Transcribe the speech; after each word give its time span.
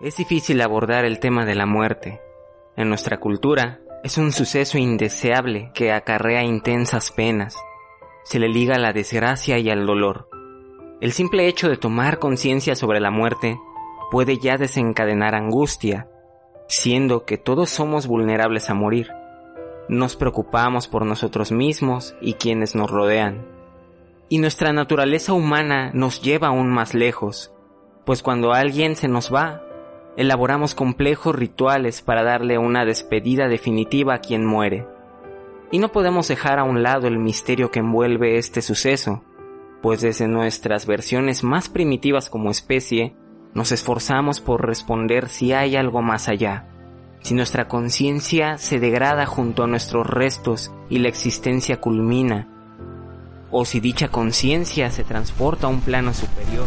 Es 0.00 0.16
difícil 0.16 0.62
abordar 0.62 1.04
el 1.04 1.20
tema 1.20 1.44
de 1.44 1.54
la 1.54 1.66
muerte. 1.66 2.22
En 2.74 2.88
nuestra 2.88 3.20
cultura, 3.20 3.80
es 4.02 4.16
un 4.16 4.32
suceso 4.32 4.78
indeseable 4.78 5.72
que 5.74 5.92
acarrea 5.92 6.42
intensas 6.42 7.10
penas. 7.10 7.54
Se 8.24 8.38
le 8.38 8.48
liga 8.48 8.76
a 8.76 8.78
la 8.78 8.94
desgracia 8.94 9.58
y 9.58 9.68
al 9.68 9.84
dolor. 9.84 10.30
El 11.02 11.12
simple 11.12 11.48
hecho 11.48 11.68
de 11.68 11.76
tomar 11.76 12.18
conciencia 12.18 12.76
sobre 12.76 12.98
la 12.98 13.10
muerte 13.10 13.60
puede 14.10 14.38
ya 14.38 14.56
desencadenar 14.56 15.34
angustia, 15.34 16.08
siendo 16.66 17.26
que 17.26 17.36
todos 17.36 17.68
somos 17.68 18.06
vulnerables 18.06 18.70
a 18.70 18.74
morir. 18.74 19.10
Nos 19.90 20.16
preocupamos 20.16 20.88
por 20.88 21.04
nosotros 21.04 21.52
mismos 21.52 22.14
y 22.22 22.34
quienes 22.34 22.74
nos 22.74 22.90
rodean. 22.90 23.46
Y 24.30 24.38
nuestra 24.38 24.72
naturaleza 24.72 25.34
humana 25.34 25.90
nos 25.92 26.22
lleva 26.22 26.48
aún 26.48 26.70
más 26.70 26.94
lejos, 26.94 27.52
pues 28.06 28.22
cuando 28.22 28.54
alguien 28.54 28.96
se 28.96 29.06
nos 29.06 29.34
va, 29.34 29.62
elaboramos 30.16 30.74
complejos 30.74 31.34
rituales 31.34 32.02
para 32.02 32.22
darle 32.22 32.58
una 32.58 32.84
despedida 32.84 33.48
definitiva 33.48 34.14
a 34.14 34.18
quien 34.20 34.44
muere. 34.44 34.86
Y 35.70 35.78
no 35.78 35.92
podemos 35.92 36.28
dejar 36.28 36.58
a 36.58 36.64
un 36.64 36.82
lado 36.82 37.06
el 37.06 37.18
misterio 37.18 37.70
que 37.70 37.78
envuelve 37.78 38.38
este 38.38 38.60
suceso, 38.60 39.22
pues 39.82 40.00
desde 40.00 40.28
nuestras 40.28 40.86
versiones 40.86 41.44
más 41.44 41.68
primitivas 41.68 42.28
como 42.28 42.50
especie, 42.50 43.14
nos 43.54 43.72
esforzamos 43.72 44.40
por 44.40 44.66
responder 44.66 45.28
si 45.28 45.52
hay 45.52 45.76
algo 45.76 46.02
más 46.02 46.28
allá, 46.28 46.66
si 47.20 47.34
nuestra 47.34 47.68
conciencia 47.68 48.58
se 48.58 48.78
degrada 48.80 49.26
junto 49.26 49.64
a 49.64 49.66
nuestros 49.66 50.06
restos 50.06 50.72
y 50.88 50.98
la 50.98 51.08
existencia 51.08 51.80
culmina, 51.80 52.48
o 53.50 53.64
si 53.64 53.80
dicha 53.80 54.08
conciencia 54.08 54.90
se 54.90 55.04
transporta 55.04 55.66
a 55.66 55.70
un 55.70 55.80
plano 55.80 56.14
superior, 56.14 56.66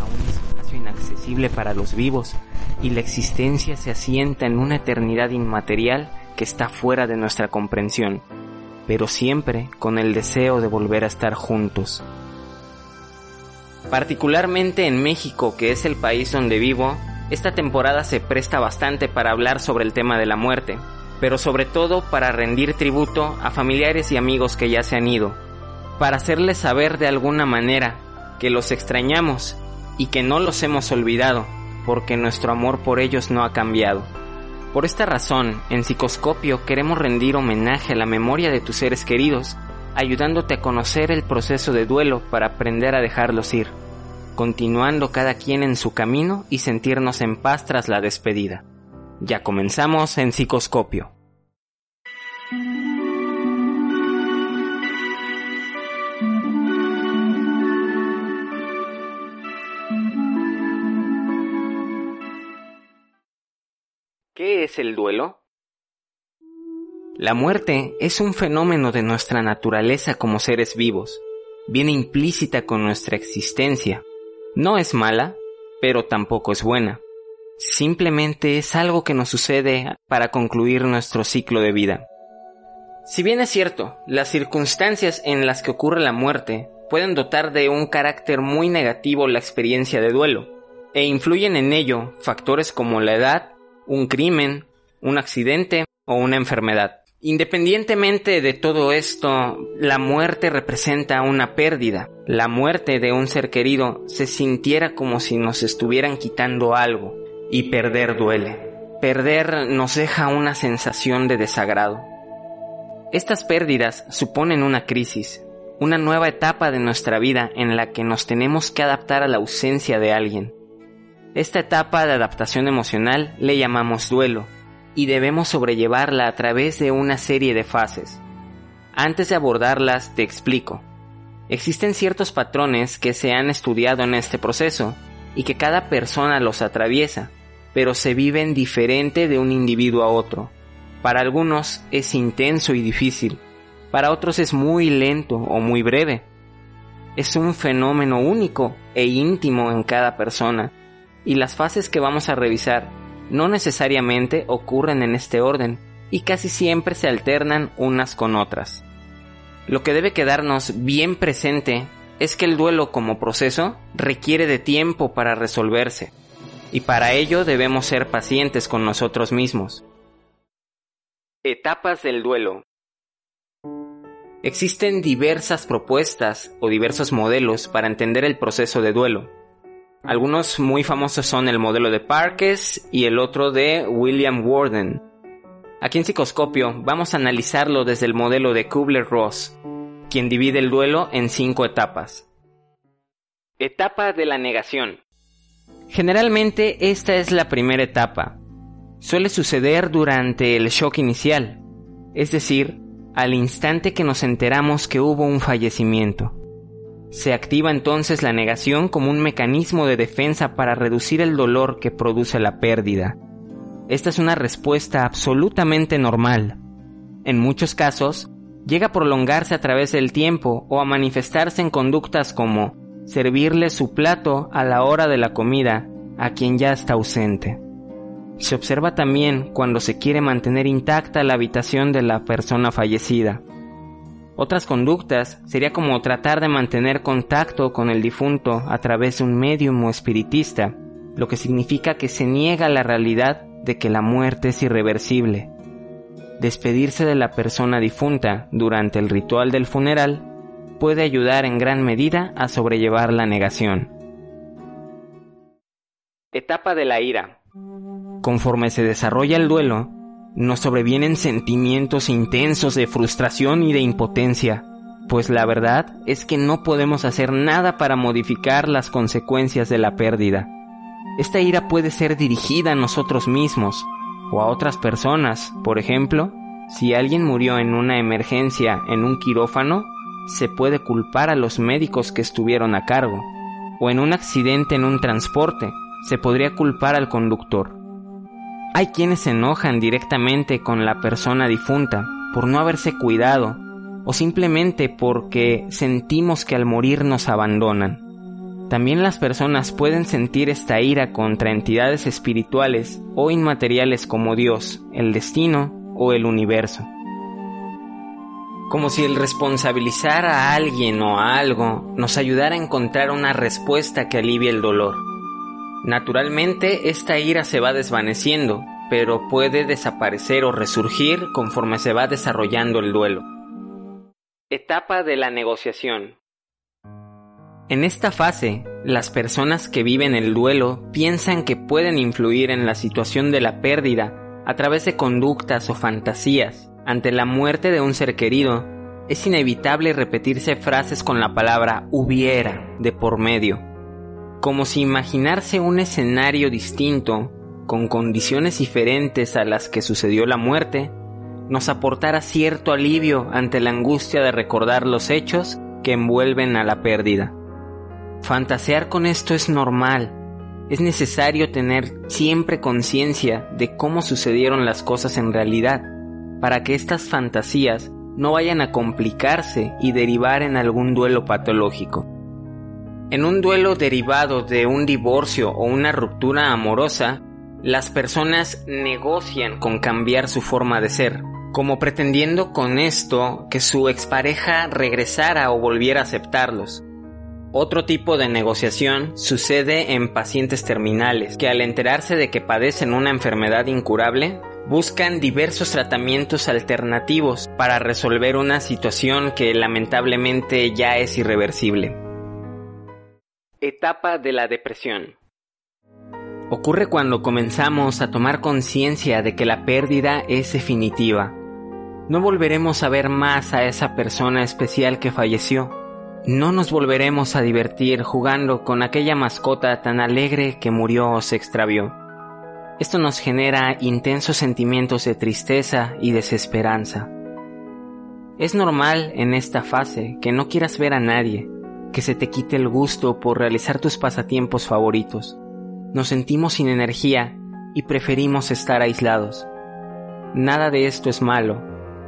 a 0.00 0.04
un 0.04 0.28
espacio 0.28 0.76
inaccesible 0.78 1.50
para 1.50 1.74
los 1.74 1.94
vivos, 1.94 2.34
y 2.82 2.90
la 2.90 3.00
existencia 3.00 3.76
se 3.76 3.90
asienta 3.90 4.46
en 4.46 4.58
una 4.58 4.76
eternidad 4.76 5.30
inmaterial 5.30 6.10
que 6.36 6.44
está 6.44 6.68
fuera 6.68 7.06
de 7.06 7.16
nuestra 7.16 7.48
comprensión, 7.48 8.22
pero 8.86 9.06
siempre 9.06 9.68
con 9.78 9.98
el 9.98 10.14
deseo 10.14 10.60
de 10.60 10.66
volver 10.66 11.04
a 11.04 11.08
estar 11.08 11.34
juntos. 11.34 12.02
Particularmente 13.90 14.86
en 14.86 15.02
México, 15.02 15.56
que 15.56 15.72
es 15.72 15.84
el 15.84 15.96
país 15.96 16.32
donde 16.32 16.58
vivo, 16.58 16.96
esta 17.30 17.54
temporada 17.54 18.04
se 18.04 18.20
presta 18.20 18.58
bastante 18.58 19.08
para 19.08 19.30
hablar 19.30 19.60
sobre 19.60 19.84
el 19.84 19.92
tema 19.92 20.18
de 20.18 20.26
la 20.26 20.36
muerte, 20.36 20.78
pero 21.20 21.38
sobre 21.38 21.66
todo 21.66 22.02
para 22.10 22.32
rendir 22.32 22.74
tributo 22.74 23.36
a 23.42 23.50
familiares 23.50 24.10
y 24.10 24.16
amigos 24.16 24.56
que 24.56 24.70
ya 24.70 24.82
se 24.82 24.96
han 24.96 25.06
ido, 25.06 25.34
para 25.98 26.16
hacerles 26.16 26.58
saber 26.58 26.98
de 26.98 27.08
alguna 27.08 27.46
manera 27.46 27.96
que 28.38 28.50
los 28.50 28.72
extrañamos 28.72 29.56
y 29.98 30.06
que 30.06 30.22
no 30.22 30.40
los 30.40 30.62
hemos 30.62 30.90
olvidado, 30.90 31.46
porque 31.84 32.16
nuestro 32.16 32.52
amor 32.52 32.80
por 32.80 33.00
ellos 33.00 33.30
no 33.30 33.44
ha 33.44 33.52
cambiado. 33.52 34.02
Por 34.72 34.84
esta 34.84 35.04
razón, 35.04 35.60
en 35.68 35.82
Psicoscopio 35.82 36.64
queremos 36.64 36.98
rendir 36.98 37.36
homenaje 37.36 37.94
a 37.94 37.96
la 37.96 38.06
memoria 38.06 38.50
de 38.50 38.60
tus 38.60 38.76
seres 38.76 39.04
queridos, 39.04 39.56
ayudándote 39.94 40.54
a 40.54 40.60
conocer 40.60 41.10
el 41.10 41.24
proceso 41.24 41.72
de 41.72 41.86
duelo 41.86 42.22
para 42.30 42.46
aprender 42.46 42.94
a 42.94 43.00
dejarlos 43.00 43.52
ir, 43.52 43.68
continuando 44.36 45.10
cada 45.10 45.34
quien 45.34 45.62
en 45.62 45.76
su 45.76 45.92
camino 45.92 46.44
y 46.50 46.58
sentirnos 46.58 47.20
en 47.20 47.36
paz 47.36 47.64
tras 47.64 47.88
la 47.88 48.00
despedida. 48.00 48.64
Ya 49.20 49.42
comenzamos 49.42 50.16
en 50.18 50.32
Psicoscopio. 50.32 51.19
¿Qué 64.42 64.64
es 64.64 64.78
el 64.78 64.96
duelo? 64.96 65.42
La 67.18 67.34
muerte 67.34 67.94
es 68.00 68.22
un 68.22 68.32
fenómeno 68.32 68.90
de 68.90 69.02
nuestra 69.02 69.42
naturaleza 69.42 70.14
como 70.14 70.38
seres 70.38 70.76
vivos. 70.76 71.20
Viene 71.68 71.92
implícita 71.92 72.64
con 72.64 72.82
nuestra 72.82 73.18
existencia. 73.18 74.02
No 74.54 74.78
es 74.78 74.94
mala, 74.94 75.36
pero 75.82 76.06
tampoco 76.06 76.52
es 76.52 76.62
buena. 76.62 77.00
Simplemente 77.58 78.56
es 78.56 78.74
algo 78.74 79.04
que 79.04 79.12
nos 79.12 79.28
sucede 79.28 79.98
para 80.08 80.30
concluir 80.30 80.84
nuestro 80.84 81.22
ciclo 81.22 81.60
de 81.60 81.72
vida. 81.72 82.06
Si 83.04 83.22
bien 83.22 83.40
es 83.40 83.50
cierto, 83.50 83.98
las 84.06 84.30
circunstancias 84.30 85.20
en 85.26 85.44
las 85.44 85.62
que 85.62 85.72
ocurre 85.72 86.00
la 86.00 86.12
muerte 86.12 86.70
pueden 86.88 87.14
dotar 87.14 87.52
de 87.52 87.68
un 87.68 87.88
carácter 87.88 88.40
muy 88.40 88.70
negativo 88.70 89.28
la 89.28 89.38
experiencia 89.38 90.00
de 90.00 90.08
duelo, 90.08 90.48
e 90.94 91.04
influyen 91.04 91.56
en 91.56 91.74
ello 91.74 92.14
factores 92.22 92.72
como 92.72 93.02
la 93.02 93.16
edad, 93.16 93.52
un 93.86 94.06
crimen, 94.06 94.66
un 95.00 95.18
accidente 95.18 95.84
o 96.04 96.14
una 96.14 96.36
enfermedad. 96.36 97.00
Independientemente 97.22 98.40
de 98.40 98.54
todo 98.54 98.92
esto, 98.92 99.58
la 99.78 99.98
muerte 99.98 100.48
representa 100.48 101.20
una 101.20 101.54
pérdida. 101.54 102.08
La 102.26 102.48
muerte 102.48 102.98
de 102.98 103.12
un 103.12 103.26
ser 103.26 103.50
querido 103.50 104.02
se 104.06 104.26
sintiera 104.26 104.94
como 104.94 105.20
si 105.20 105.36
nos 105.36 105.62
estuvieran 105.62 106.16
quitando 106.16 106.74
algo. 106.74 107.14
Y 107.50 107.64
perder 107.64 108.16
duele. 108.16 108.58
Perder 109.02 109.66
nos 109.68 109.96
deja 109.96 110.28
una 110.28 110.54
sensación 110.54 111.28
de 111.28 111.36
desagrado. 111.36 112.00
Estas 113.12 113.44
pérdidas 113.44 114.06
suponen 114.08 114.62
una 114.62 114.86
crisis, 114.86 115.42
una 115.78 115.98
nueva 115.98 116.28
etapa 116.28 116.70
de 116.70 116.78
nuestra 116.78 117.18
vida 117.18 117.50
en 117.54 117.76
la 117.76 117.90
que 117.90 118.04
nos 118.04 118.26
tenemos 118.26 118.70
que 118.70 118.82
adaptar 118.82 119.22
a 119.22 119.28
la 119.28 119.38
ausencia 119.38 119.98
de 119.98 120.12
alguien. 120.12 120.54
Esta 121.34 121.60
etapa 121.60 122.06
de 122.06 122.12
adaptación 122.14 122.66
emocional 122.66 123.36
le 123.38 123.56
llamamos 123.56 124.08
duelo 124.10 124.46
y 124.96 125.06
debemos 125.06 125.46
sobrellevarla 125.46 126.26
a 126.26 126.34
través 126.34 126.80
de 126.80 126.90
una 126.90 127.18
serie 127.18 127.54
de 127.54 127.62
fases. 127.62 128.20
Antes 128.96 129.28
de 129.28 129.36
abordarlas 129.36 130.12
te 130.16 130.24
explico. 130.24 130.82
Existen 131.48 131.94
ciertos 131.94 132.32
patrones 132.32 132.98
que 132.98 133.12
se 133.12 133.32
han 133.32 133.48
estudiado 133.48 134.02
en 134.02 134.14
este 134.14 134.38
proceso 134.38 134.96
y 135.36 135.44
que 135.44 135.56
cada 135.56 135.88
persona 135.88 136.40
los 136.40 136.62
atraviesa, 136.62 137.30
pero 137.74 137.94
se 137.94 138.14
viven 138.14 138.52
diferente 138.52 139.28
de 139.28 139.38
un 139.38 139.52
individuo 139.52 140.02
a 140.02 140.08
otro. 140.08 140.50
Para 141.00 141.20
algunos 141.20 141.80
es 141.92 142.12
intenso 142.16 142.74
y 142.74 142.82
difícil, 142.82 143.38
para 143.92 144.10
otros 144.10 144.40
es 144.40 144.52
muy 144.52 144.90
lento 144.90 145.36
o 145.36 145.60
muy 145.60 145.82
breve. 145.82 146.24
Es 147.14 147.36
un 147.36 147.54
fenómeno 147.54 148.18
único 148.18 148.74
e 148.96 149.06
íntimo 149.06 149.70
en 149.70 149.84
cada 149.84 150.16
persona 150.16 150.72
y 151.24 151.34
las 151.34 151.56
fases 151.56 151.88
que 151.88 152.00
vamos 152.00 152.28
a 152.28 152.34
revisar 152.34 152.90
no 153.30 153.48
necesariamente 153.48 154.44
ocurren 154.48 155.02
en 155.02 155.14
este 155.14 155.40
orden 155.40 155.78
y 156.10 156.22
casi 156.22 156.48
siempre 156.48 156.94
se 156.94 157.08
alternan 157.08 157.70
unas 157.76 158.16
con 158.16 158.34
otras. 158.36 158.84
Lo 159.66 159.82
que 159.82 159.92
debe 159.92 160.12
quedarnos 160.12 160.84
bien 160.84 161.16
presente 161.16 161.86
es 162.18 162.36
que 162.36 162.44
el 162.44 162.56
duelo 162.56 162.90
como 162.90 163.18
proceso 163.18 163.76
requiere 163.94 164.46
de 164.46 164.58
tiempo 164.58 165.14
para 165.14 165.34
resolverse 165.34 166.12
y 166.72 166.80
para 166.80 167.12
ello 167.12 167.44
debemos 167.44 167.86
ser 167.86 168.08
pacientes 168.08 168.68
con 168.68 168.84
nosotros 168.84 169.32
mismos. 169.32 169.84
Etapas 171.42 172.02
del 172.02 172.22
duelo. 172.22 172.62
Existen 174.42 175.02
diversas 175.02 175.66
propuestas 175.66 176.54
o 176.60 176.68
diversos 176.68 177.12
modelos 177.12 177.68
para 177.68 177.86
entender 177.86 178.24
el 178.24 178.38
proceso 178.38 178.82
de 178.82 178.92
duelo. 178.92 179.39
Algunos 180.02 180.58
muy 180.58 180.82
famosos 180.82 181.26
son 181.26 181.46
el 181.46 181.58
modelo 181.58 181.90
de 181.90 182.00
Parkes 182.00 182.88
y 182.90 183.04
el 183.04 183.18
otro 183.18 183.52
de 183.52 183.86
William 183.86 184.46
Warden. 184.46 185.02
Aquí 185.82 185.98
en 185.98 186.04
Psicoscopio 186.04 186.74
vamos 186.82 187.12
a 187.12 187.18
analizarlo 187.18 187.84
desde 187.84 188.06
el 188.06 188.14
modelo 188.14 188.54
de 188.54 188.66
Kubler-Ross, 188.66 189.58
quien 190.08 190.30
divide 190.30 190.58
el 190.58 190.70
duelo 190.70 191.10
en 191.12 191.28
cinco 191.28 191.66
etapas. 191.66 192.26
Etapa 193.58 194.14
de 194.14 194.24
la 194.24 194.38
negación. 194.38 195.00
Generalmente 195.88 196.90
esta 196.90 197.16
es 197.16 197.30
la 197.30 197.50
primera 197.50 197.82
etapa. 197.82 198.38
Suele 199.00 199.28
suceder 199.28 199.90
durante 199.90 200.56
el 200.56 200.68
shock 200.68 200.96
inicial. 200.98 201.58
es 202.14 202.30
decir, 202.30 202.80
al 203.14 203.34
instante 203.34 203.92
que 203.92 204.02
nos 204.02 204.22
enteramos 204.22 204.88
que 204.88 205.00
hubo 205.00 205.24
un 205.24 205.40
fallecimiento. 205.40 206.39
Se 207.10 207.32
activa 207.32 207.70
entonces 207.70 208.22
la 208.22 208.32
negación 208.32 208.88
como 208.88 209.10
un 209.10 209.20
mecanismo 209.20 209.86
de 209.86 209.96
defensa 209.96 210.54
para 210.54 210.74
reducir 210.76 211.20
el 211.20 211.36
dolor 211.36 211.80
que 211.80 211.90
produce 211.90 212.38
la 212.38 212.60
pérdida. 212.60 213.16
Esta 213.88 214.10
es 214.10 214.20
una 214.20 214.36
respuesta 214.36 215.04
absolutamente 215.04 215.98
normal. 215.98 216.58
En 217.24 217.40
muchos 217.40 217.74
casos, 217.74 218.30
llega 218.64 218.86
a 218.86 218.92
prolongarse 218.92 219.54
a 219.54 219.60
través 219.60 219.90
del 219.90 220.12
tiempo 220.12 220.66
o 220.68 220.80
a 220.80 220.84
manifestarse 220.84 221.60
en 221.60 221.70
conductas 221.70 222.32
como 222.32 222.74
servirle 223.06 223.70
su 223.70 223.92
plato 223.92 224.48
a 224.52 224.62
la 224.64 224.84
hora 224.84 225.08
de 225.08 225.18
la 225.18 225.32
comida 225.32 225.88
a 226.16 226.30
quien 226.30 226.58
ya 226.58 226.72
está 226.72 226.94
ausente. 226.94 227.58
Se 228.38 228.54
observa 228.54 228.94
también 228.94 229.50
cuando 229.52 229.80
se 229.80 229.98
quiere 229.98 230.20
mantener 230.20 230.66
intacta 230.66 231.24
la 231.24 231.34
habitación 231.34 231.92
de 231.92 232.02
la 232.02 232.24
persona 232.24 232.70
fallecida. 232.70 233.42
Otras 234.42 234.64
conductas 234.64 235.38
sería 235.44 235.70
como 235.70 236.00
tratar 236.00 236.40
de 236.40 236.48
mantener 236.48 237.02
contacto 237.02 237.74
con 237.74 237.90
el 237.90 238.00
difunto 238.00 238.62
a 238.66 238.78
través 238.78 239.18
de 239.18 239.24
un 239.24 239.38
medium 239.38 239.84
o 239.84 239.90
espiritista, 239.90 240.74
lo 241.14 241.28
que 241.28 241.36
significa 241.36 241.98
que 241.98 242.08
se 242.08 242.24
niega 242.24 242.70
la 242.70 242.82
realidad 242.82 243.42
de 243.64 243.76
que 243.76 243.90
la 243.90 244.00
muerte 244.00 244.48
es 244.48 244.62
irreversible. 244.62 245.50
Despedirse 246.40 247.04
de 247.04 247.16
la 247.16 247.32
persona 247.32 247.80
difunta 247.80 248.48
durante 248.50 248.98
el 248.98 249.10
ritual 249.10 249.50
del 249.50 249.66
funeral 249.66 250.24
puede 250.78 251.02
ayudar 251.02 251.44
en 251.44 251.58
gran 251.58 251.82
medida 251.82 252.32
a 252.34 252.48
sobrellevar 252.48 253.12
la 253.12 253.26
negación. 253.26 253.90
Etapa 256.32 256.74
de 256.74 256.86
la 256.86 257.02
ira. 257.02 257.42
Conforme 258.22 258.70
se 258.70 258.84
desarrolla 258.84 259.36
el 259.36 259.48
duelo, 259.48 259.99
nos 260.34 260.60
sobrevienen 260.60 261.16
sentimientos 261.16 262.08
intensos 262.08 262.74
de 262.74 262.86
frustración 262.86 263.62
y 263.62 263.72
de 263.72 263.80
impotencia, 263.80 264.64
pues 265.08 265.28
la 265.28 265.44
verdad 265.44 265.96
es 266.06 266.24
que 266.24 266.38
no 266.38 266.62
podemos 266.62 267.04
hacer 267.04 267.32
nada 267.32 267.76
para 267.76 267.96
modificar 267.96 268.68
las 268.68 268.90
consecuencias 268.90 269.68
de 269.68 269.78
la 269.78 269.96
pérdida. 269.96 270.48
Esta 271.18 271.40
ira 271.40 271.66
puede 271.66 271.90
ser 271.90 272.16
dirigida 272.16 272.72
a 272.72 272.76
nosotros 272.76 273.26
mismos 273.26 273.84
o 274.30 274.40
a 274.40 274.46
otras 274.46 274.76
personas. 274.76 275.52
Por 275.64 275.78
ejemplo, 275.80 276.32
si 276.68 276.94
alguien 276.94 277.24
murió 277.24 277.58
en 277.58 277.74
una 277.74 277.98
emergencia 277.98 278.80
en 278.88 279.04
un 279.04 279.18
quirófano, 279.18 279.84
se 280.28 280.48
puede 280.48 280.78
culpar 280.78 281.28
a 281.28 281.34
los 281.34 281.58
médicos 281.58 282.12
que 282.12 282.22
estuvieron 282.22 282.76
a 282.76 282.84
cargo. 282.86 283.20
O 283.80 283.90
en 283.90 283.98
un 283.98 284.12
accidente 284.12 284.76
en 284.76 284.84
un 284.84 285.00
transporte, 285.00 285.72
se 286.08 286.18
podría 286.18 286.54
culpar 286.54 286.94
al 286.94 287.08
conductor. 287.08 287.79
Hay 288.72 288.86
quienes 288.88 289.20
se 289.20 289.30
enojan 289.30 289.80
directamente 289.80 290.60
con 290.62 290.84
la 290.86 291.00
persona 291.00 291.48
difunta 291.48 292.06
por 292.32 292.46
no 292.46 292.60
haberse 292.60 292.96
cuidado 292.96 293.56
o 294.04 294.12
simplemente 294.12 294.88
porque 294.88 295.66
sentimos 295.70 296.44
que 296.44 296.54
al 296.54 296.66
morir 296.66 297.04
nos 297.04 297.28
abandonan. 297.28 298.68
También 298.70 299.02
las 299.02 299.18
personas 299.18 299.72
pueden 299.72 300.04
sentir 300.04 300.48
esta 300.48 300.80
ira 300.80 301.12
contra 301.12 301.50
entidades 301.50 302.06
espirituales 302.06 303.02
o 303.16 303.32
inmateriales 303.32 304.06
como 304.06 304.36
Dios, 304.36 304.80
el 304.92 305.12
destino 305.12 305.72
o 305.96 306.12
el 306.12 306.24
universo. 306.24 306.86
Como 308.70 308.88
si 308.88 309.04
el 309.04 309.16
responsabilizar 309.16 310.24
a 310.24 310.54
alguien 310.54 311.02
o 311.02 311.18
a 311.18 311.38
algo 311.38 311.92
nos 311.96 312.16
ayudara 312.16 312.54
a 312.54 312.62
encontrar 312.62 313.10
una 313.10 313.32
respuesta 313.32 314.08
que 314.08 314.18
alivie 314.18 314.50
el 314.50 314.62
dolor. 314.62 315.09
Naturalmente, 315.84 316.90
esta 316.90 317.18
ira 317.18 317.44
se 317.44 317.58
va 317.58 317.72
desvaneciendo, 317.72 318.62
pero 318.90 319.28
puede 319.28 319.64
desaparecer 319.64 320.44
o 320.44 320.52
resurgir 320.52 321.32
conforme 321.32 321.78
se 321.78 321.94
va 321.94 322.06
desarrollando 322.06 322.80
el 322.80 322.92
duelo. 322.92 323.22
Etapa 324.50 325.02
de 325.02 325.16
la 325.16 325.30
negociación. 325.30 326.16
En 327.70 327.84
esta 327.84 328.10
fase, 328.10 328.64
las 328.84 329.10
personas 329.10 329.68
que 329.68 329.82
viven 329.82 330.14
el 330.14 330.34
duelo 330.34 330.90
piensan 330.92 331.44
que 331.44 331.56
pueden 331.56 331.98
influir 331.98 332.50
en 332.50 332.66
la 332.66 332.74
situación 332.74 333.30
de 333.30 333.40
la 333.40 333.62
pérdida 333.62 334.42
a 334.44 334.56
través 334.56 334.84
de 334.84 334.96
conductas 334.96 335.70
o 335.70 335.74
fantasías. 335.74 336.70
Ante 336.84 337.10
la 337.10 337.24
muerte 337.24 337.70
de 337.70 337.80
un 337.80 337.94
ser 337.94 338.16
querido, 338.16 338.66
es 339.08 339.26
inevitable 339.26 339.92
repetirse 339.92 340.56
frases 340.56 341.02
con 341.02 341.20
la 341.20 341.32
palabra 341.32 341.86
hubiera 341.90 342.76
de 342.80 342.92
por 342.92 343.18
medio 343.18 343.69
como 344.40 344.64
si 344.64 344.80
imaginarse 344.80 345.60
un 345.60 345.78
escenario 345.78 346.50
distinto, 346.50 347.30
con 347.66 347.88
condiciones 347.88 348.58
diferentes 348.58 349.36
a 349.36 349.44
las 349.44 349.68
que 349.68 349.82
sucedió 349.82 350.26
la 350.26 350.36
muerte, 350.36 350.90
nos 351.48 351.68
aportara 351.68 352.20
cierto 352.20 352.72
alivio 352.72 353.28
ante 353.32 353.60
la 353.60 353.70
angustia 353.70 354.22
de 354.22 354.32
recordar 354.32 354.86
los 354.86 355.10
hechos 355.10 355.58
que 355.82 355.92
envuelven 355.92 356.56
a 356.56 356.64
la 356.64 356.82
pérdida. 356.82 357.34
Fantasear 358.22 358.88
con 358.88 359.06
esto 359.06 359.34
es 359.34 359.48
normal. 359.48 360.12
Es 360.70 360.80
necesario 360.80 361.50
tener 361.50 361.92
siempre 362.08 362.60
conciencia 362.60 363.48
de 363.56 363.76
cómo 363.76 364.02
sucedieron 364.02 364.64
las 364.64 364.82
cosas 364.82 365.16
en 365.18 365.32
realidad, 365.32 365.82
para 366.40 366.62
que 366.62 366.74
estas 366.74 367.02
fantasías 367.02 367.90
no 368.16 368.32
vayan 368.32 368.60
a 368.60 368.72
complicarse 368.72 369.72
y 369.80 369.92
derivar 369.92 370.42
en 370.42 370.56
algún 370.56 370.94
duelo 370.94 371.24
patológico. 371.24 372.19
En 373.12 373.24
un 373.24 373.40
duelo 373.40 373.74
derivado 373.74 374.42
de 374.42 374.66
un 374.66 374.86
divorcio 374.86 375.50
o 375.50 375.64
una 375.64 375.90
ruptura 375.90 376.52
amorosa, 376.52 377.20
las 377.60 377.90
personas 377.90 378.64
negocian 378.68 379.58
con 379.58 379.80
cambiar 379.80 380.28
su 380.28 380.40
forma 380.40 380.80
de 380.80 380.90
ser, 380.90 381.20
como 381.52 381.80
pretendiendo 381.80 382.52
con 382.52 382.78
esto 382.78 383.48
que 383.50 383.58
su 383.58 383.88
expareja 383.88 384.68
regresara 384.68 385.50
o 385.50 385.58
volviera 385.58 385.98
a 385.98 386.02
aceptarlos. 386.04 386.84
Otro 387.50 387.84
tipo 387.84 388.16
de 388.16 388.28
negociación 388.28 389.18
sucede 389.18 389.94
en 389.94 390.14
pacientes 390.14 390.64
terminales, 390.64 391.36
que 391.36 391.48
al 391.48 391.62
enterarse 391.62 392.14
de 392.14 392.30
que 392.30 392.40
padecen 392.40 392.94
una 392.94 393.10
enfermedad 393.10 393.66
incurable, 393.66 394.40
buscan 394.68 395.18
diversos 395.18 395.72
tratamientos 395.72 396.48
alternativos 396.48 397.50
para 397.58 397.80
resolver 397.80 398.36
una 398.36 398.60
situación 398.60 399.32
que 399.34 399.52
lamentablemente 399.52 400.72
ya 400.76 400.98
es 400.98 401.18
irreversible. 401.18 402.09
Etapa 403.62 404.16
de 404.16 404.32
la 404.32 404.48
depresión. 404.48 405.16
Ocurre 406.48 406.86
cuando 406.86 407.20
comenzamos 407.20 408.00
a 408.00 408.10
tomar 408.10 408.40
conciencia 408.40 409.20
de 409.20 409.36
que 409.36 409.44
la 409.44 409.66
pérdida 409.66 410.20
es 410.20 410.54
definitiva. 410.54 411.34
No 412.08 412.22
volveremos 412.22 412.82
a 412.82 412.88
ver 412.88 413.10
más 413.10 413.52
a 413.52 413.64
esa 413.64 413.94
persona 413.94 414.42
especial 414.44 414.98
que 414.98 415.12
falleció. 415.12 415.68
No 416.26 416.52
nos 416.52 416.70
volveremos 416.72 417.36
a 417.36 417.42
divertir 417.42 418.02
jugando 418.02 418.64
con 418.64 418.82
aquella 418.82 419.14
mascota 419.14 419.82
tan 419.82 420.00
alegre 420.00 420.58
que 420.58 420.70
murió 420.70 421.10
o 421.10 421.20
se 421.20 421.36
extravió. 421.36 421.92
Esto 422.78 422.98
nos 422.98 423.18
genera 423.18 423.76
intensos 423.82 424.38
sentimientos 424.38 425.04
de 425.04 425.16
tristeza 425.16 425.96
y 426.00 426.12
desesperanza. 426.12 427.10
Es 428.38 428.54
normal 428.54 429.12
en 429.16 429.34
esta 429.34 429.62
fase 429.62 430.16
que 430.22 430.32
no 430.32 430.48
quieras 430.48 430.78
ver 430.78 430.94
a 430.94 431.00
nadie, 431.00 431.46
que 431.92 432.02
se 432.02 432.14
te 432.14 432.30
quite 432.30 432.56
el 432.56 432.68
gusto 432.68 433.20
por 433.20 433.38
realizar 433.38 433.78
tus 433.78 433.98
pasatiempos 433.98 434.66
favoritos. 434.66 435.38
Nos 435.92 436.08
sentimos 436.08 436.54
sin 436.54 436.68
energía 436.68 437.36
y 437.74 437.82
preferimos 437.82 438.50
estar 438.50 438.82
aislados. 438.82 439.46
Nada 440.34 440.70
de 440.70 440.86
esto 440.86 441.10
es 441.10 441.22
malo, 441.22 441.62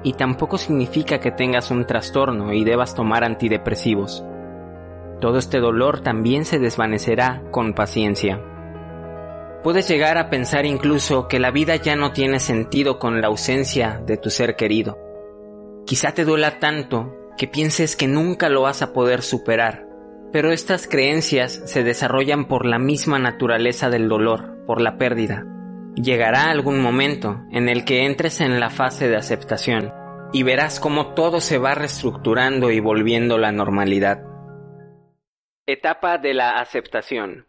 y 0.05 0.15
tampoco 0.15 0.59
significa 0.59 1.21
que 1.21 1.31
tengas 1.31 1.71
un 1.71 1.87
trastorno 1.87 2.53
y 2.53 2.65
debas 2.65 2.95
tomar 2.95 3.25
antidepresivos. 3.25 4.25
Todo 5.21 5.39
este 5.39 5.61
dolor 5.61 6.01
también 6.01 6.45
se 6.45 6.59
desvanecerá 6.59 7.43
con 7.51 7.75
paciencia. 7.75 8.41
Puedes 9.63 9.89
llegar 9.89 10.19
a 10.19 10.29
pensar 10.29 10.67
incluso 10.67 11.29
que 11.29 11.39
la 11.39 11.53
vida 11.53 11.77
ya 11.77 11.95
no 11.95 12.11
tiene 12.11 12.41
sentido 12.41 12.99
con 12.99 13.21
la 13.21 13.29
ausencia 13.29 14.03
de 14.05 14.17
tu 14.17 14.31
ser 14.31 14.57
querido. 14.57 14.99
Quizá 15.87 16.13
te 16.13 16.25
duela 16.25 16.59
tanto 16.59 17.15
que 17.43 17.49
pienses 17.49 17.97
que 17.97 18.07
nunca 18.07 18.49
lo 18.49 18.63
vas 18.63 18.83
a 18.83 18.93
poder 18.93 19.21
superar. 19.21 19.85
Pero 20.31 20.53
estas 20.53 20.87
creencias 20.87 21.61
se 21.67 21.83
desarrollan 21.83 22.47
por 22.47 22.65
la 22.65 22.79
misma 22.79 23.19
naturaleza 23.19 23.91
del 23.91 24.09
dolor, 24.09 24.65
por 24.65 24.81
la 24.81 24.97
pérdida. 24.97 25.45
Llegará 25.97 26.53
algún 26.53 26.81
momento 26.81 27.43
en 27.51 27.69
el 27.69 27.85
que 27.85 28.07
entres 28.07 28.41
en 28.41 28.61
la 28.61 28.71
fase 28.71 29.09
de 29.09 29.17
aceptación 29.17 29.93
y 30.33 30.45
verás 30.45 30.79
cómo 30.79 31.15
todo 31.15 31.41
se 31.41 31.59
va 31.59 31.75
reestructurando 31.75 32.71
y 32.71 32.79
volviendo 32.79 33.39
la 33.39 33.51
normalidad. 33.51 34.23
Etapa 35.67 36.19
de 36.19 36.35
la 36.35 36.61
aceptación. 36.61 37.49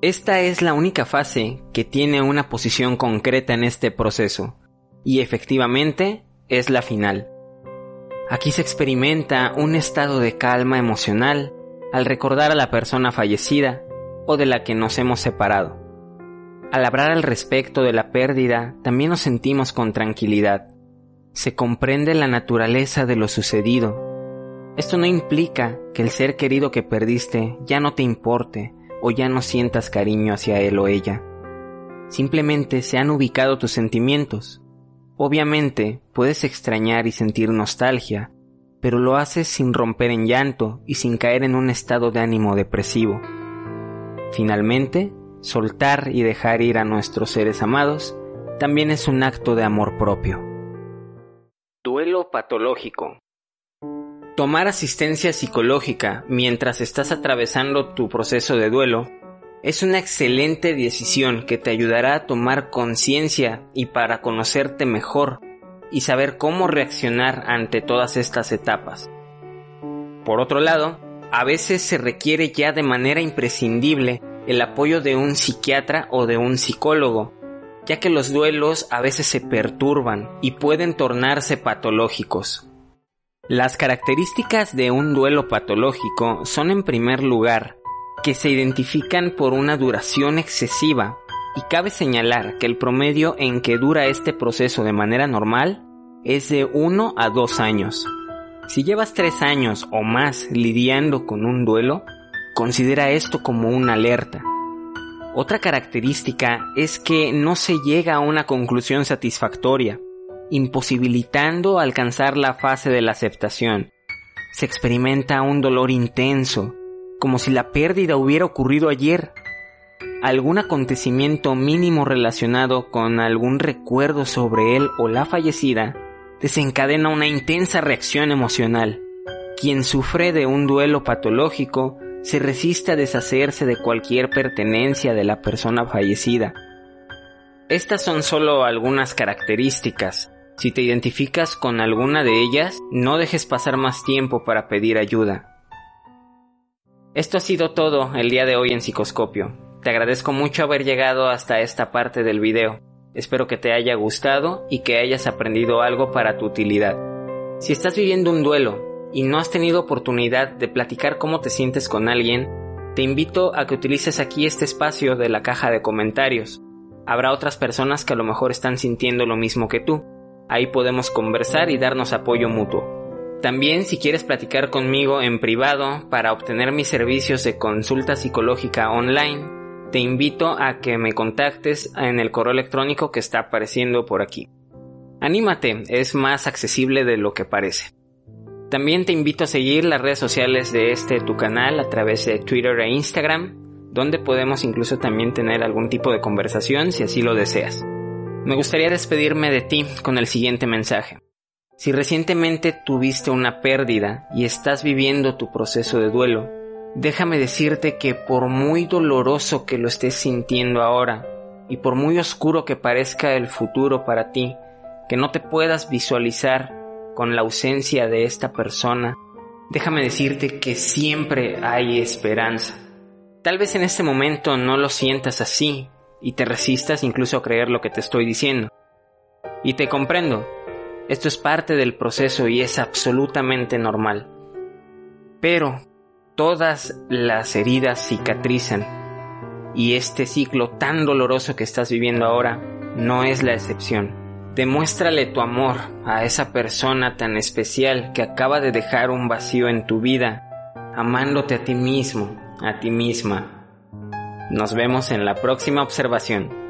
Esta 0.00 0.42
es 0.42 0.62
la 0.62 0.74
única 0.74 1.06
fase 1.06 1.60
que 1.72 1.82
tiene 1.82 2.22
una 2.22 2.48
posición 2.48 2.96
concreta 2.96 3.52
en 3.52 3.64
este 3.64 3.90
proceso, 3.90 4.60
y 5.04 5.18
efectivamente 5.22 6.22
es 6.48 6.70
la 6.70 6.82
final. 6.82 7.29
Aquí 8.30 8.52
se 8.52 8.62
experimenta 8.62 9.52
un 9.56 9.74
estado 9.74 10.20
de 10.20 10.38
calma 10.38 10.78
emocional 10.78 11.52
al 11.92 12.04
recordar 12.04 12.52
a 12.52 12.54
la 12.54 12.70
persona 12.70 13.10
fallecida 13.10 13.82
o 14.24 14.36
de 14.36 14.46
la 14.46 14.62
que 14.62 14.76
nos 14.76 14.98
hemos 14.98 15.18
separado. 15.18 15.76
Al 16.70 16.84
hablar 16.84 17.10
al 17.10 17.24
respecto 17.24 17.82
de 17.82 17.92
la 17.92 18.12
pérdida, 18.12 18.76
también 18.84 19.10
nos 19.10 19.20
sentimos 19.20 19.72
con 19.72 19.92
tranquilidad. 19.92 20.68
se 21.32 21.54
comprende 21.54 22.14
la 22.14 22.28
naturaleza 22.28 23.04
de 23.06 23.16
lo 23.16 23.26
sucedido. 23.26 23.96
Esto 24.76 24.96
no 24.96 25.06
implica 25.06 25.78
que 25.94 26.02
el 26.02 26.10
ser 26.10 26.36
querido 26.36 26.70
que 26.70 26.82
perdiste 26.82 27.56
ya 27.66 27.80
no 27.80 27.94
te 27.94 28.02
importe 28.02 28.74
o 29.00 29.10
ya 29.10 29.28
no 29.28 29.42
sientas 29.42 29.90
cariño 29.90 30.34
hacia 30.34 30.60
él 30.60 30.78
o 30.78 30.86
ella. 30.86 31.22
Simplemente 32.08 32.82
se 32.82 32.98
han 32.98 33.10
ubicado 33.10 33.58
tus 33.58 33.72
sentimientos. 33.72 34.59
Obviamente 35.22 36.00
puedes 36.14 36.44
extrañar 36.44 37.06
y 37.06 37.12
sentir 37.12 37.50
nostalgia, 37.50 38.30
pero 38.80 38.98
lo 38.98 39.16
haces 39.16 39.48
sin 39.48 39.74
romper 39.74 40.10
en 40.10 40.26
llanto 40.26 40.80
y 40.86 40.94
sin 40.94 41.18
caer 41.18 41.44
en 41.44 41.54
un 41.54 41.68
estado 41.68 42.10
de 42.10 42.20
ánimo 42.20 42.56
depresivo. 42.56 43.20
Finalmente, 44.32 45.12
soltar 45.42 46.08
y 46.10 46.22
dejar 46.22 46.62
ir 46.62 46.78
a 46.78 46.86
nuestros 46.86 47.28
seres 47.32 47.60
amados 47.60 48.16
también 48.58 48.90
es 48.90 49.08
un 49.08 49.22
acto 49.22 49.54
de 49.54 49.62
amor 49.62 49.98
propio. 49.98 50.40
Duelo 51.84 52.30
patológico. 52.30 53.18
Tomar 54.38 54.68
asistencia 54.68 55.34
psicológica 55.34 56.24
mientras 56.28 56.80
estás 56.80 57.12
atravesando 57.12 57.92
tu 57.92 58.08
proceso 58.08 58.56
de 58.56 58.70
duelo 58.70 59.06
es 59.62 59.82
una 59.82 59.98
excelente 59.98 60.74
decisión 60.74 61.44
que 61.44 61.58
te 61.58 61.70
ayudará 61.70 62.14
a 62.14 62.26
tomar 62.26 62.70
conciencia 62.70 63.62
y 63.74 63.86
para 63.86 64.22
conocerte 64.22 64.86
mejor 64.86 65.40
y 65.92 66.00
saber 66.00 66.38
cómo 66.38 66.66
reaccionar 66.66 67.44
ante 67.46 67.82
todas 67.82 68.16
estas 68.16 68.52
etapas. 68.52 69.10
Por 70.24 70.40
otro 70.40 70.60
lado, 70.60 70.98
a 71.30 71.44
veces 71.44 71.82
se 71.82 71.98
requiere 71.98 72.52
ya 72.52 72.72
de 72.72 72.82
manera 72.82 73.20
imprescindible 73.20 74.22
el 74.46 74.62
apoyo 74.62 75.00
de 75.00 75.16
un 75.16 75.36
psiquiatra 75.36 76.08
o 76.10 76.26
de 76.26 76.38
un 76.38 76.56
psicólogo, 76.56 77.34
ya 77.86 78.00
que 78.00 78.08
los 78.08 78.32
duelos 78.32 78.86
a 78.90 79.00
veces 79.00 79.26
se 79.26 79.40
perturban 79.40 80.30
y 80.40 80.52
pueden 80.52 80.94
tornarse 80.94 81.56
patológicos. 81.56 82.66
Las 83.48 83.76
características 83.76 84.74
de 84.76 84.90
un 84.90 85.12
duelo 85.12 85.48
patológico 85.48 86.44
son 86.44 86.70
en 86.70 86.84
primer 86.84 87.22
lugar 87.22 87.79
que 88.22 88.34
se 88.34 88.50
identifican 88.50 89.32
por 89.36 89.52
una 89.52 89.76
duración 89.76 90.38
excesiva 90.38 91.18
y 91.56 91.62
cabe 91.68 91.90
señalar 91.90 92.58
que 92.58 92.66
el 92.66 92.76
promedio 92.76 93.34
en 93.38 93.60
que 93.60 93.78
dura 93.78 94.06
este 94.06 94.32
proceso 94.32 94.84
de 94.84 94.92
manera 94.92 95.26
normal 95.26 95.84
es 96.24 96.48
de 96.48 96.64
1 96.64 97.14
a 97.16 97.30
2 97.30 97.60
años. 97.60 98.06
Si 98.68 98.84
llevas 98.84 99.14
3 99.14 99.42
años 99.42 99.88
o 99.90 100.02
más 100.02 100.48
lidiando 100.50 101.26
con 101.26 101.44
un 101.44 101.64
duelo, 101.64 102.04
considera 102.54 103.10
esto 103.10 103.42
como 103.42 103.68
una 103.68 103.94
alerta. 103.94 104.42
Otra 105.34 105.58
característica 105.58 106.66
es 106.76 106.98
que 106.98 107.32
no 107.32 107.56
se 107.56 107.78
llega 107.84 108.16
a 108.16 108.20
una 108.20 108.46
conclusión 108.46 109.04
satisfactoria, 109.04 110.00
imposibilitando 110.50 111.78
alcanzar 111.78 112.36
la 112.36 112.54
fase 112.54 112.90
de 112.90 113.00
la 113.00 113.12
aceptación. 113.12 113.90
Se 114.52 114.66
experimenta 114.66 115.42
un 115.42 115.60
dolor 115.60 115.90
intenso, 115.90 116.74
como 117.20 117.38
si 117.38 117.52
la 117.52 117.70
pérdida 117.70 118.16
hubiera 118.16 118.44
ocurrido 118.44 118.88
ayer. 118.88 119.32
Algún 120.22 120.58
acontecimiento 120.58 121.54
mínimo 121.54 122.04
relacionado 122.04 122.90
con 122.90 123.20
algún 123.20 123.60
recuerdo 123.60 124.24
sobre 124.24 124.76
él 124.76 124.88
o 124.98 125.06
la 125.06 125.24
fallecida 125.24 125.94
desencadena 126.40 127.10
una 127.10 127.28
intensa 127.28 127.80
reacción 127.80 128.32
emocional. 128.32 129.00
Quien 129.60 129.84
sufre 129.84 130.32
de 130.32 130.46
un 130.46 130.66
duelo 130.66 131.04
patológico 131.04 131.98
se 132.22 132.38
resiste 132.38 132.92
a 132.92 132.96
deshacerse 132.96 133.66
de 133.66 133.76
cualquier 133.76 134.30
pertenencia 134.30 135.14
de 135.14 135.24
la 135.24 135.42
persona 135.42 135.86
fallecida. 135.86 136.54
Estas 137.68 138.02
son 138.02 138.22
solo 138.22 138.64
algunas 138.64 139.14
características. 139.14 140.32
Si 140.56 140.72
te 140.72 140.82
identificas 140.82 141.56
con 141.56 141.80
alguna 141.80 142.24
de 142.24 142.42
ellas, 142.42 142.78
no 142.90 143.16
dejes 143.16 143.46
pasar 143.46 143.76
más 143.76 144.02
tiempo 144.04 144.44
para 144.44 144.68
pedir 144.68 144.98
ayuda. 144.98 145.49
Esto 147.12 147.38
ha 147.38 147.40
sido 147.40 147.72
todo 147.72 148.12
el 148.14 148.30
día 148.30 148.46
de 148.46 148.54
hoy 148.54 148.70
en 148.70 148.80
Psicoscopio. 148.80 149.50
Te 149.82 149.90
agradezco 149.90 150.32
mucho 150.32 150.62
haber 150.62 150.84
llegado 150.84 151.28
hasta 151.28 151.58
esta 151.58 151.90
parte 151.90 152.22
del 152.22 152.38
video. 152.38 152.78
Espero 153.14 153.48
que 153.48 153.56
te 153.56 153.72
haya 153.72 153.96
gustado 153.96 154.64
y 154.70 154.84
que 154.84 154.98
hayas 154.98 155.26
aprendido 155.26 155.82
algo 155.82 156.12
para 156.12 156.38
tu 156.38 156.46
utilidad. 156.46 156.96
Si 157.58 157.72
estás 157.72 157.96
viviendo 157.96 158.30
un 158.30 158.44
duelo 158.44 159.10
y 159.12 159.24
no 159.24 159.38
has 159.38 159.50
tenido 159.50 159.80
oportunidad 159.80 160.52
de 160.52 160.68
platicar 160.68 161.18
cómo 161.18 161.40
te 161.40 161.50
sientes 161.50 161.88
con 161.88 162.08
alguien, 162.08 162.48
te 162.94 163.02
invito 163.02 163.58
a 163.58 163.66
que 163.66 163.74
utilices 163.74 164.20
aquí 164.20 164.46
este 164.46 164.64
espacio 164.64 165.16
de 165.16 165.28
la 165.28 165.42
caja 165.42 165.68
de 165.72 165.82
comentarios. 165.82 166.62
Habrá 167.08 167.32
otras 167.32 167.56
personas 167.56 168.04
que 168.04 168.12
a 168.12 168.16
lo 168.16 168.22
mejor 168.22 168.52
están 168.52 168.78
sintiendo 168.78 169.26
lo 169.26 169.36
mismo 169.36 169.66
que 169.66 169.80
tú. 169.80 170.04
Ahí 170.48 170.68
podemos 170.68 171.10
conversar 171.10 171.70
y 171.70 171.78
darnos 171.78 172.12
apoyo 172.12 172.48
mutuo. 172.48 172.99
También 173.42 173.84
si 173.84 173.96
quieres 173.96 174.22
platicar 174.22 174.68
conmigo 174.68 175.22
en 175.22 175.40
privado 175.40 176.08
para 176.10 176.32
obtener 176.32 176.72
mis 176.72 176.88
servicios 176.88 177.42
de 177.42 177.56
consulta 177.56 178.14
psicológica 178.14 178.90
online, 178.90 179.46
te 179.90 179.98
invito 179.98 180.50
a 180.58 180.80
que 180.80 180.98
me 180.98 181.14
contactes 181.14 181.90
en 181.96 182.20
el 182.20 182.30
correo 182.30 182.52
electrónico 182.52 183.10
que 183.10 183.20
está 183.20 183.40
apareciendo 183.40 184.04
por 184.04 184.20
aquí. 184.20 184.50
Anímate, 185.22 185.84
es 185.88 186.14
más 186.14 186.46
accesible 186.46 187.04
de 187.04 187.16
lo 187.16 187.32
que 187.32 187.46
parece. 187.46 187.92
También 188.70 189.04
te 189.06 189.12
invito 189.12 189.44
a 189.44 189.48
seguir 189.48 189.84
las 189.84 190.00
redes 190.00 190.18
sociales 190.18 190.70
de 190.70 190.92
este 190.92 191.20
tu 191.20 191.36
canal 191.36 191.80
a 191.80 191.88
través 191.88 192.26
de 192.26 192.38
Twitter 192.38 192.78
e 192.78 192.90
Instagram, 192.90 193.90
donde 193.90 194.18
podemos 194.18 194.64
incluso 194.64 194.98
también 194.98 195.32
tener 195.32 195.62
algún 195.62 195.88
tipo 195.88 196.12
de 196.12 196.20
conversación 196.20 196.92
si 196.92 197.02
así 197.02 197.22
lo 197.22 197.34
deseas. 197.34 197.84
Me 198.44 198.54
gustaría 198.54 198.90
despedirme 198.90 199.50
de 199.50 199.62
ti 199.62 199.84
con 200.02 200.18
el 200.18 200.26
siguiente 200.26 200.66
mensaje. 200.66 201.18
Si 201.80 201.92
recientemente 201.92 202.72
tuviste 202.74 203.30
una 203.30 203.62
pérdida 203.62 204.28
y 204.34 204.44
estás 204.44 204.82
viviendo 204.82 205.36
tu 205.36 205.50
proceso 205.50 205.98
de 205.98 206.10
duelo, 206.10 206.46
déjame 206.94 207.38
decirte 207.38 207.96
que 207.96 208.14
por 208.14 208.48
muy 208.48 208.84
doloroso 208.84 209.64
que 209.64 209.78
lo 209.78 209.88
estés 209.88 210.12
sintiendo 210.12 210.82
ahora 210.82 211.26
y 211.70 211.78
por 211.78 211.94
muy 211.94 212.18
oscuro 212.18 212.66
que 212.66 212.76
parezca 212.76 213.32
el 213.32 213.46
futuro 213.46 214.04
para 214.04 214.30
ti, 214.30 214.56
que 215.08 215.16
no 215.16 215.30
te 215.30 215.40
puedas 215.40 215.88
visualizar 215.88 216.70
con 217.14 217.34
la 217.34 217.40
ausencia 217.40 218.08
de 218.08 218.24
esta 218.24 218.52
persona, 218.52 219.16
déjame 219.70 220.02
decirte 220.02 220.60
que 220.60 220.74
siempre 220.74 221.64
hay 221.64 221.98
esperanza. 221.98 222.74
Tal 223.40 223.56
vez 223.56 223.74
en 223.74 223.84
este 223.84 224.02
momento 224.02 224.58
no 224.58 224.76
lo 224.76 224.90
sientas 224.90 225.40
así 225.40 225.88
y 226.20 226.32
te 226.32 226.44
resistas 226.44 227.02
incluso 227.04 227.38
a 227.38 227.42
creer 227.42 227.70
lo 227.70 227.80
que 227.80 227.88
te 227.88 228.00
estoy 228.00 228.26
diciendo. 228.26 228.68
Y 229.64 229.74
te 229.74 229.88
comprendo, 229.88 230.46
esto 231.10 231.26
es 231.26 231.36
parte 231.36 231.74
del 231.74 231.96
proceso 231.96 232.46
y 232.46 232.60
es 232.60 232.78
absolutamente 232.78 233.80
normal. 233.80 234.28
Pero 235.40 235.80
todas 236.36 237.04
las 237.08 237.56
heridas 237.56 238.06
cicatrizan 238.06 238.86
y 239.74 239.94
este 239.94 240.24
ciclo 240.24 240.70
tan 240.78 241.04
doloroso 241.06 241.56
que 241.56 241.64
estás 241.64 241.90
viviendo 241.90 242.26
ahora 242.26 242.58
no 242.94 243.24
es 243.24 243.42
la 243.42 243.54
excepción. 243.54 244.14
Demuéstrale 244.54 245.26
tu 245.26 245.40
amor 245.40 245.78
a 246.04 246.22
esa 246.22 246.52
persona 246.52 247.16
tan 247.16 247.36
especial 247.36 248.12
que 248.12 248.22
acaba 248.22 248.60
de 248.60 248.70
dejar 248.70 249.10
un 249.10 249.26
vacío 249.26 249.68
en 249.68 249.88
tu 249.88 250.00
vida, 250.00 250.48
amándote 250.94 251.56
a 251.56 251.64
ti 251.64 251.74
mismo, 251.74 252.40
a 252.62 252.78
ti 252.78 252.92
misma. 252.92 253.66
Nos 254.52 254.74
vemos 254.74 255.10
en 255.10 255.24
la 255.24 255.34
próxima 255.34 255.82
observación. 255.82 256.69